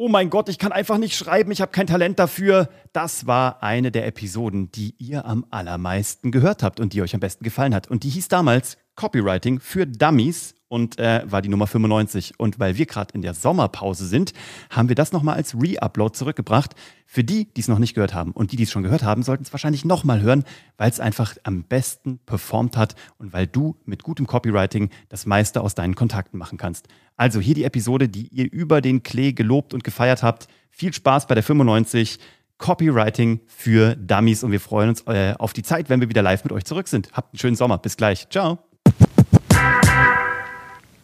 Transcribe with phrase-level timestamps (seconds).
[0.00, 2.68] Oh mein Gott, ich kann einfach nicht schreiben, ich habe kein Talent dafür.
[2.92, 7.20] Das war eine der Episoden, die ihr am allermeisten gehört habt und die euch am
[7.20, 7.88] besten gefallen hat.
[7.88, 12.38] Und die hieß damals Copywriting für Dummies und äh, war die Nummer 95.
[12.38, 14.34] Und weil wir gerade in der Sommerpause sind,
[14.70, 16.76] haben wir das nochmal als Re-Upload zurückgebracht.
[17.10, 19.22] Für die, die es noch nicht gehört haben und die, die es schon gehört haben,
[19.22, 20.44] sollten es wahrscheinlich nochmal hören,
[20.76, 25.62] weil es einfach am besten performt hat und weil du mit gutem Copywriting das meiste
[25.62, 26.86] aus deinen Kontakten machen kannst.
[27.16, 30.48] Also hier die Episode, die ihr über den Klee gelobt und gefeiert habt.
[30.70, 32.18] Viel Spaß bei der 95.
[32.58, 36.44] Copywriting für Dummies und wir freuen uns äh, auf die Zeit, wenn wir wieder live
[36.44, 37.10] mit euch zurück sind.
[37.14, 37.78] Habt einen schönen Sommer.
[37.78, 38.28] Bis gleich.
[38.28, 38.67] Ciao.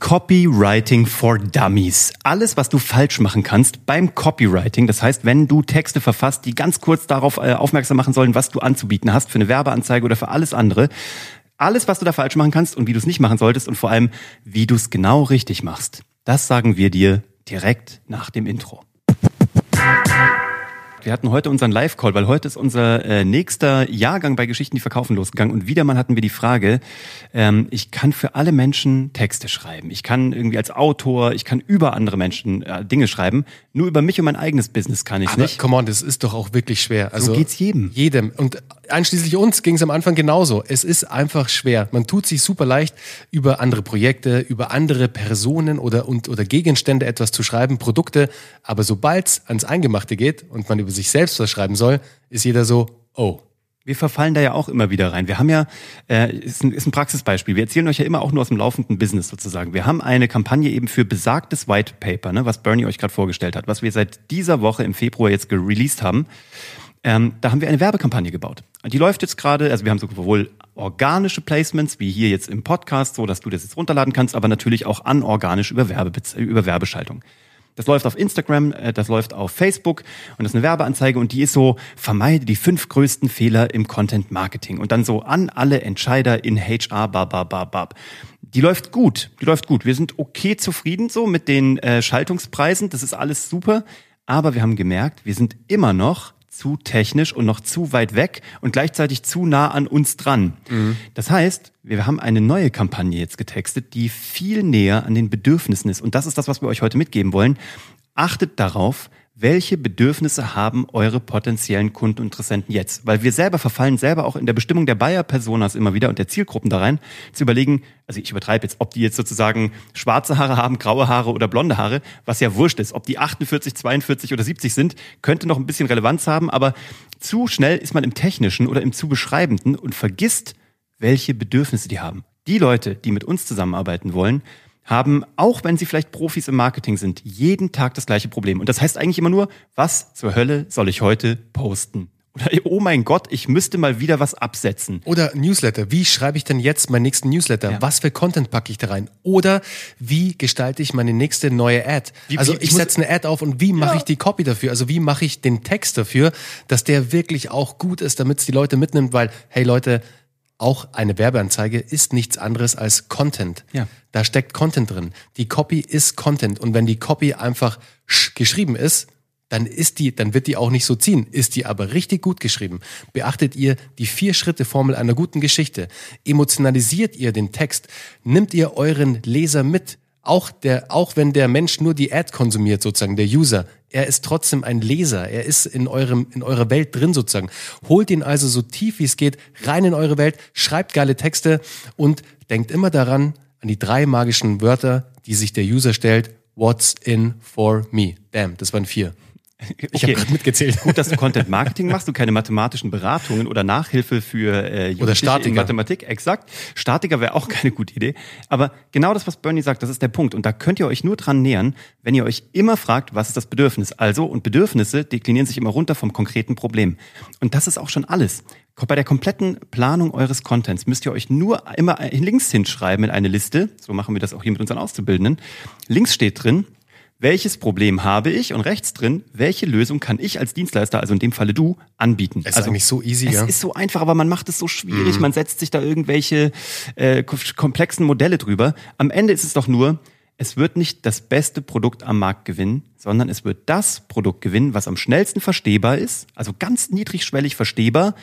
[0.04, 2.12] Copywriting for Dummies.
[2.24, 4.86] Alles, was du falsch machen kannst beim Copywriting.
[4.86, 8.50] Das heißt, wenn du Texte verfasst, die ganz kurz darauf äh, aufmerksam machen sollen, was
[8.50, 10.90] du anzubieten hast für eine Werbeanzeige oder für alles andere.
[11.56, 13.76] Alles, was du da falsch machen kannst und wie du es nicht machen solltest und
[13.76, 14.10] vor allem,
[14.44, 16.02] wie du es genau richtig machst.
[16.24, 18.82] Das sagen wir dir direkt nach dem Intro.
[21.04, 24.80] Wir hatten heute unseren Live-Call, weil heute ist unser äh, nächster Jahrgang bei Geschichten, die
[24.80, 25.52] verkaufen losgegangen.
[25.52, 26.80] Und wieder mal hatten wir die Frage,
[27.34, 29.90] ähm, ich kann für alle Menschen Texte schreiben.
[29.90, 33.44] Ich kann irgendwie als Autor, ich kann über andere Menschen äh, Dinge schreiben.
[33.74, 35.58] Nur über mich und mein eigenes Business kann ich Aber nicht.
[35.58, 37.12] come on, das ist doch auch wirklich schwer.
[37.12, 37.90] Also so geht's jedem.
[37.92, 38.32] Jedem.
[38.38, 40.64] Und einschließlich uns ging es am Anfang genauso.
[40.66, 41.86] Es ist einfach schwer.
[41.92, 42.94] Man tut sich super leicht,
[43.30, 48.30] über andere Projekte, über andere Personen oder, und, oder Gegenstände etwas zu schreiben, Produkte.
[48.62, 52.00] Aber sobald es ans Eingemachte geht und man über sich selbst was schreiben soll,
[52.30, 53.40] ist jeder so, oh.
[53.86, 55.28] Wir verfallen da ja auch immer wieder rein.
[55.28, 55.66] Wir haben ja,
[56.08, 57.54] äh, ist, ein, ist ein Praxisbeispiel.
[57.54, 59.74] Wir erzählen euch ja immer auch nur aus dem laufenden Business sozusagen.
[59.74, 63.56] Wir haben eine Kampagne eben für besagtes White Paper, ne, was Bernie euch gerade vorgestellt
[63.56, 66.24] hat, was wir seit dieser Woche im Februar jetzt released haben.
[67.02, 68.62] Ähm, da haben wir eine Werbekampagne gebaut.
[68.86, 73.16] Die läuft jetzt gerade, also wir haben sowohl organische Placements, wie hier jetzt im Podcast,
[73.16, 77.22] so dass du das jetzt runterladen kannst, aber natürlich auch anorganisch über, Werbe, über Werbeschaltung.
[77.76, 80.04] Das läuft auf Instagram, äh, das läuft auf Facebook
[80.36, 83.88] und das ist eine Werbeanzeige und die ist so, vermeide die fünf größten Fehler im
[83.88, 87.94] Content Marketing und dann so an alle Entscheider in HR, bab, bab, bab, bab.
[88.42, 89.84] Die läuft gut, die läuft gut.
[89.84, 93.84] Wir sind okay zufrieden so mit den äh, Schaltungspreisen, das ist alles super,
[94.26, 98.42] aber wir haben gemerkt, wir sind immer noch zu technisch und noch zu weit weg
[98.60, 100.54] und gleichzeitig zu nah an uns dran.
[100.68, 100.96] Mhm.
[101.14, 105.90] Das heißt, wir haben eine neue Kampagne jetzt getextet, die viel näher an den Bedürfnissen
[105.90, 106.00] ist.
[106.00, 107.58] Und das ist das, was wir euch heute mitgeben wollen.
[108.14, 113.04] Achtet darauf, welche Bedürfnisse haben eure potenziellen Kunden und Interessenten jetzt?
[113.04, 116.28] Weil wir selber verfallen selber auch in der Bestimmung der Buyer-Personas immer wieder und der
[116.28, 117.00] Zielgruppen da rein,
[117.32, 121.32] zu überlegen, also ich übertreibe jetzt, ob die jetzt sozusagen schwarze Haare haben, graue Haare
[121.32, 122.92] oder blonde Haare, was ja wurscht ist.
[122.92, 126.72] Ob die 48, 42 oder 70 sind, könnte noch ein bisschen Relevanz haben, aber
[127.18, 130.54] zu schnell ist man im Technischen oder im zu Beschreibenden und vergisst,
[131.00, 132.24] welche Bedürfnisse die haben.
[132.46, 134.42] Die Leute, die mit uns zusammenarbeiten wollen,
[134.84, 138.60] haben, auch wenn sie vielleicht Profis im Marketing sind, jeden Tag das gleiche Problem.
[138.60, 142.10] Und das heißt eigentlich immer nur, was zur Hölle soll ich heute posten?
[142.34, 145.00] Oder oh mein Gott, ich müsste mal wieder was absetzen.
[145.04, 145.92] Oder Newsletter.
[145.92, 147.72] Wie schreibe ich denn jetzt meinen nächsten Newsletter?
[147.72, 147.82] Ja.
[147.82, 149.08] Was für Content packe ich da rein?
[149.22, 149.60] Oder
[150.00, 152.10] wie gestalte ich meine nächste neue Ad?
[152.26, 153.96] Wie, also ich setze eine Ad auf und wie mache ja.
[153.98, 154.70] ich die Copy dafür?
[154.70, 156.32] Also wie mache ich den Text dafür,
[156.66, 159.12] dass der wirklich auch gut ist, damit es die Leute mitnimmt?
[159.12, 160.02] Weil, hey Leute,
[160.58, 163.64] auch eine Werbeanzeige ist nichts anderes als Content.
[163.72, 163.88] Ja.
[164.12, 165.12] Da steckt Content drin.
[165.36, 166.60] Die Copy ist Content.
[166.60, 167.78] Und wenn die Copy einfach
[168.34, 169.08] geschrieben ist,
[169.48, 171.26] dann ist die, dann wird die auch nicht so ziehen.
[171.30, 172.80] Ist die aber richtig gut geschrieben,
[173.12, 175.88] beachtet ihr die Vier-Schritte-Formel einer guten Geschichte,
[176.24, 177.88] emotionalisiert ihr den Text,
[178.22, 182.82] nimmt ihr euren Leser mit, auch der, auch wenn der Mensch nur die Ad konsumiert,
[182.82, 185.28] sozusagen, der User, er ist trotzdem ein Leser.
[185.28, 187.48] Er ist in eurem, in eurer Welt drin sozusagen.
[187.88, 191.60] Holt ihn also so tief wie es geht rein in eure Welt, schreibt geile Texte
[191.96, 196.34] und denkt immer daran, an die drei magischen Wörter, die sich der User stellt.
[196.56, 198.16] What's in for me?
[198.32, 199.14] Bam, das waren vier.
[199.78, 200.02] Ich okay.
[200.02, 200.80] habe gerade mitgezählt.
[200.80, 205.14] Gut, dass du Content Marketing machst, du keine mathematischen Beratungen oder Nachhilfe für äh, oder
[205.14, 205.48] Statiker.
[205.48, 206.50] in Mathematik, exakt.
[206.74, 208.14] Statiker wäre auch keine gute Idee.
[208.48, 210.34] Aber genau das, was Bernie sagt, das ist der Punkt.
[210.34, 213.36] Und da könnt ihr euch nur dran nähern, wenn ihr euch immer fragt, was ist
[213.36, 213.92] das Bedürfnis?
[213.92, 216.96] Also, und Bedürfnisse deklinieren sich immer runter vom konkreten Problem.
[217.40, 218.44] Und das ist auch schon alles.
[218.88, 223.28] Bei der kompletten Planung eures Contents müsst ihr euch nur immer links hinschreiben in eine
[223.28, 223.68] Liste.
[223.80, 225.38] So machen wir das auch hier mit unseren Auszubildenden.
[225.86, 226.66] Links steht drin,
[227.18, 231.20] welches Problem habe ich und rechts drin, welche Lösung kann ich als Dienstleister, also in
[231.20, 232.40] dem Falle du, anbieten.
[232.44, 233.42] Es ist also, eigentlich so easy, es ja.
[233.44, 235.22] Es ist so einfach, aber man macht es so schwierig, mhm.
[235.22, 236.52] man setzt sich da irgendwelche
[236.96, 238.74] äh, komplexen Modelle drüber.
[238.98, 240.00] Am Ende ist es doch nur,
[240.36, 244.74] es wird nicht das beste Produkt am Markt gewinnen, sondern es wird das Produkt gewinnen,
[244.74, 248.14] was am schnellsten verstehbar ist, also ganz niedrigschwellig verstehbar,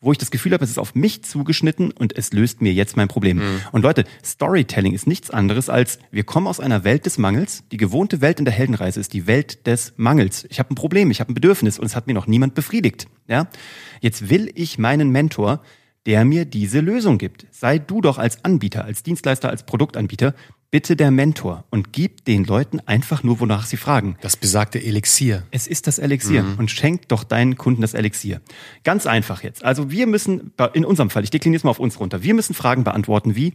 [0.00, 2.96] wo ich das Gefühl habe, es ist auf mich zugeschnitten und es löst mir jetzt
[2.96, 3.38] mein Problem.
[3.38, 3.60] Mhm.
[3.72, 7.64] Und Leute, Storytelling ist nichts anderes als, wir kommen aus einer Welt des Mangels.
[7.72, 10.46] Die gewohnte Welt in der Heldenreise ist die Welt des Mangels.
[10.50, 13.08] Ich habe ein Problem, ich habe ein Bedürfnis und es hat mir noch niemand befriedigt.
[13.26, 13.48] Ja?
[14.00, 15.62] Jetzt will ich meinen Mentor,
[16.06, 17.46] der mir diese Lösung gibt.
[17.50, 20.34] Sei du doch als Anbieter, als Dienstleister, als Produktanbieter
[20.70, 24.16] bitte der Mentor und gib den Leuten einfach nur, wonach sie fragen.
[24.20, 25.46] Das besagte Elixier.
[25.50, 26.58] Es ist das Elixier mhm.
[26.58, 28.40] und schenk doch deinen Kunden das Elixier.
[28.84, 29.64] Ganz einfach jetzt.
[29.64, 32.54] Also wir müssen, in unserem Fall, ich dekliniere es mal auf uns runter, wir müssen
[32.54, 33.54] Fragen beantworten wie,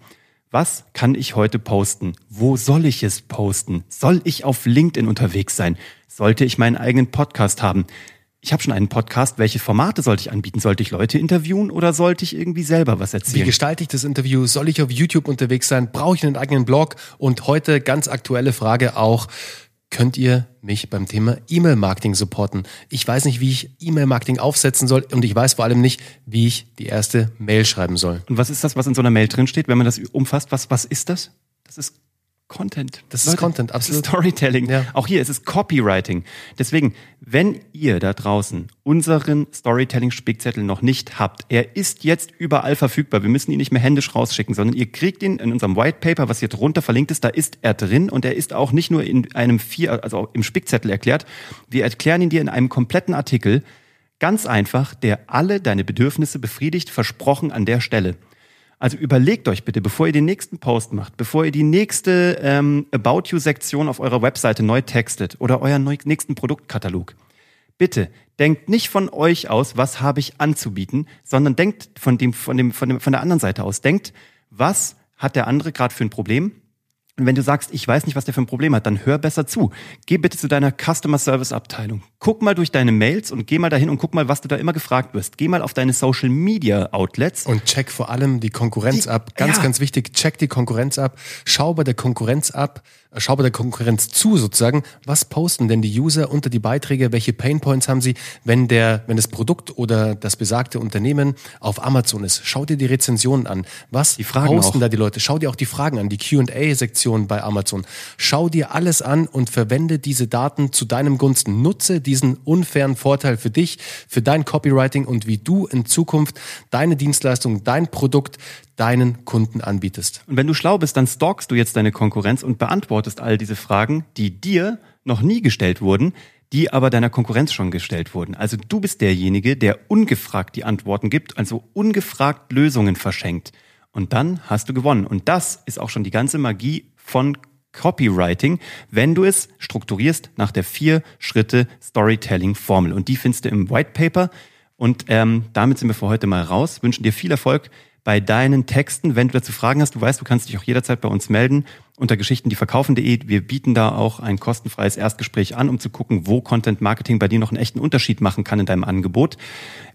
[0.50, 2.14] was kann ich heute posten?
[2.30, 3.84] Wo soll ich es posten?
[3.90, 5.78] Soll ich auf LinkedIn unterwegs sein?
[6.08, 7.86] Sollte ich meinen eigenen Podcast haben?
[8.44, 10.60] Ich habe schon einen Podcast, welche Formate sollte ich anbieten?
[10.60, 13.44] Sollte ich Leute interviewen oder sollte ich irgendwie selber was erzählen?
[13.44, 14.46] Wie gestalte ich das Interview?
[14.48, 15.94] Soll ich auf YouTube unterwegs sein?
[15.94, 16.98] Brauche ich einen eigenen Blog?
[17.18, 19.30] Und heute ganz aktuelle Frage auch,
[19.92, 22.64] könnt ihr mich beim Thema E-Mail-Marketing supporten?
[22.90, 26.46] Ich weiß nicht, wie ich E-Mail-Marketing aufsetzen soll und ich weiß vor allem nicht, wie
[26.46, 28.24] ich die erste Mail schreiben soll.
[28.28, 30.52] Und was ist das, was in so einer Mail drinsteht, wenn man das umfasst?
[30.52, 31.32] Was, was ist das?
[31.64, 31.96] Das ist
[32.54, 33.04] Content.
[33.10, 34.06] Das Leute, ist Content, absolut.
[34.06, 34.70] Das ist Storytelling.
[34.70, 34.86] Ja.
[34.94, 36.24] Auch hier ist es Copywriting.
[36.60, 43.24] Deswegen, wenn ihr da draußen unseren Storytelling-Spickzettel noch nicht habt, er ist jetzt überall verfügbar.
[43.24, 46.30] Wir müssen ihn nicht mehr händisch rausschicken, sondern ihr kriegt ihn in unserem White Paper,
[46.30, 47.24] was hier drunter verlinkt ist.
[47.24, 50.44] Da ist er drin und er ist auch nicht nur in einem vier, also im
[50.44, 51.26] Spickzettel erklärt.
[51.72, 53.64] Wir erklären ihn dir in einem kompletten Artikel.
[54.20, 58.16] Ganz einfach, der alle deine Bedürfnisse befriedigt, versprochen an der Stelle.
[58.84, 62.86] Also überlegt euch bitte, bevor ihr den nächsten Post macht, bevor ihr die nächste ähm,
[62.92, 67.16] About You-Sektion auf eurer Webseite neu textet oder euren nächsten Produktkatalog.
[67.78, 68.10] Bitte
[68.40, 72.74] denkt nicht von euch aus, was habe ich anzubieten, sondern denkt von dem, von dem,
[72.74, 73.80] von dem, von der anderen Seite aus.
[73.80, 74.12] Denkt,
[74.50, 76.52] was hat der andere gerade für ein Problem?
[77.20, 79.20] Und wenn du sagst, ich weiß nicht, was der für ein Problem hat, dann hör
[79.20, 79.70] besser zu.
[80.08, 82.02] Geh bitte zu deiner Customer Service Abteilung.
[82.18, 84.56] Guck mal durch deine Mails und geh mal dahin und guck mal, was du da
[84.56, 85.38] immer gefragt wirst.
[85.38, 87.46] Geh mal auf deine Social Media Outlets.
[87.46, 89.36] Und check vor allem die Konkurrenz die, ab.
[89.36, 89.64] Ganz, ja.
[89.64, 90.14] ganz wichtig.
[90.14, 91.20] Check die Konkurrenz ab.
[91.46, 92.82] Schau bei der Konkurrenz ab,
[93.18, 97.34] schau bei der Konkurrenz zu sozusagen, was posten denn die User unter die Beiträge, welche
[97.34, 102.42] Painpoints haben sie, wenn der, wenn das Produkt oder das besagte Unternehmen auf Amazon ist.
[102.44, 103.66] Schau dir die Rezensionen an.
[103.92, 104.82] Was die Fragen posten auch.
[104.82, 105.20] da die Leute?
[105.20, 107.86] Schau dir auch die Fragen an, die Q&A-Sektion bei Amazon.
[108.18, 111.62] Schau dir alles an und verwende diese Daten zu deinem Gunsten.
[111.62, 113.78] Nutze diesen unfairen Vorteil für dich,
[114.08, 116.40] für dein Copywriting und wie du in Zukunft
[116.70, 118.38] deine Dienstleistung, dein Produkt
[118.76, 120.24] deinen Kunden anbietest.
[120.28, 123.56] Und wenn du schlau bist, dann stalkst du jetzt deine Konkurrenz und beantwortest all diese
[123.56, 126.14] Fragen, die dir noch nie gestellt wurden,
[126.54, 128.36] die aber deiner Konkurrenz schon gestellt wurden.
[128.36, 133.52] Also du bist derjenige, der ungefragt die Antworten gibt, also ungefragt Lösungen verschenkt.
[133.92, 135.06] Und dann hast du gewonnen.
[135.06, 137.38] Und das ist auch schon die ganze Magie von
[137.72, 138.60] Copywriting,
[138.92, 142.94] wenn du es strukturierst nach der vier Schritte Storytelling Formel.
[142.94, 144.30] Und die findest du im White Paper.
[144.78, 146.84] Und ähm, damit sind wir für heute mal raus.
[146.84, 147.70] Wünschen dir viel Erfolg
[148.04, 149.16] bei deinen Texten.
[149.16, 151.66] Wenn du dazu Fragen hast, du weißt, du kannst dich auch jederzeit bei uns melden
[151.98, 153.20] unter geschichtendieverkaufen.de.
[153.28, 157.28] Wir bieten da auch ein kostenfreies Erstgespräch an, um zu gucken, wo Content Marketing bei
[157.28, 159.38] dir noch einen echten Unterschied machen kann in deinem Angebot.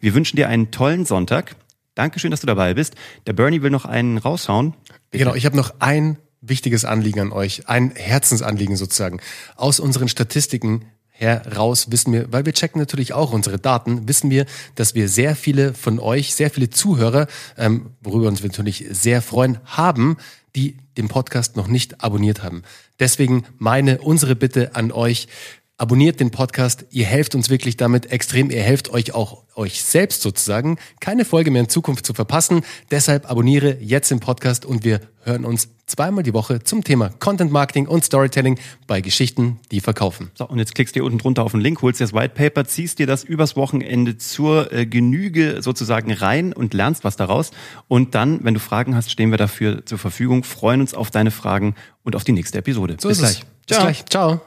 [0.00, 1.56] Wir wünschen dir einen tollen Sonntag.
[1.94, 2.94] Dankeschön, dass du dabei bist.
[3.26, 4.74] Der Bernie will noch einen raushauen.
[5.10, 5.24] Bitte.
[5.24, 9.20] Genau, ich habe noch ein wichtiges Anliegen an euch, ein Herzensanliegen sozusagen.
[9.56, 10.84] Aus unseren Statistiken
[11.18, 15.34] heraus wissen wir, weil wir checken natürlich auch unsere Daten, wissen wir, dass wir sehr
[15.34, 17.26] viele von euch, sehr viele Zuhörer,
[17.56, 20.16] ähm, worüber uns wir natürlich sehr freuen, haben,
[20.54, 22.62] die den Podcast noch nicht abonniert haben.
[23.00, 25.28] Deswegen meine, unsere Bitte an euch,
[25.78, 26.84] abonniert den Podcast.
[26.90, 28.50] Ihr helft uns wirklich damit extrem.
[28.50, 32.62] Ihr helft euch auch euch selbst sozusagen, keine Folge mehr in Zukunft zu verpassen.
[32.90, 37.50] Deshalb abonniere jetzt den Podcast und wir hören uns zweimal die Woche zum Thema Content
[37.50, 40.30] Marketing und Storytelling bei Geschichten, die verkaufen.
[40.34, 42.34] So, und jetzt klickst du hier unten drunter auf den Link, holst dir das White
[42.34, 47.50] Paper, ziehst dir das übers Wochenende zur äh, Genüge sozusagen rein und lernst was daraus.
[47.88, 51.30] Und dann, wenn du Fragen hast, stehen wir dafür zur Verfügung, freuen uns auf deine
[51.30, 51.74] Fragen
[52.04, 52.96] und auf die nächste Episode.
[53.00, 53.40] So Bis gleich.
[53.40, 53.46] Ciao.
[53.66, 54.06] Bis gleich.
[54.06, 54.40] Ciao.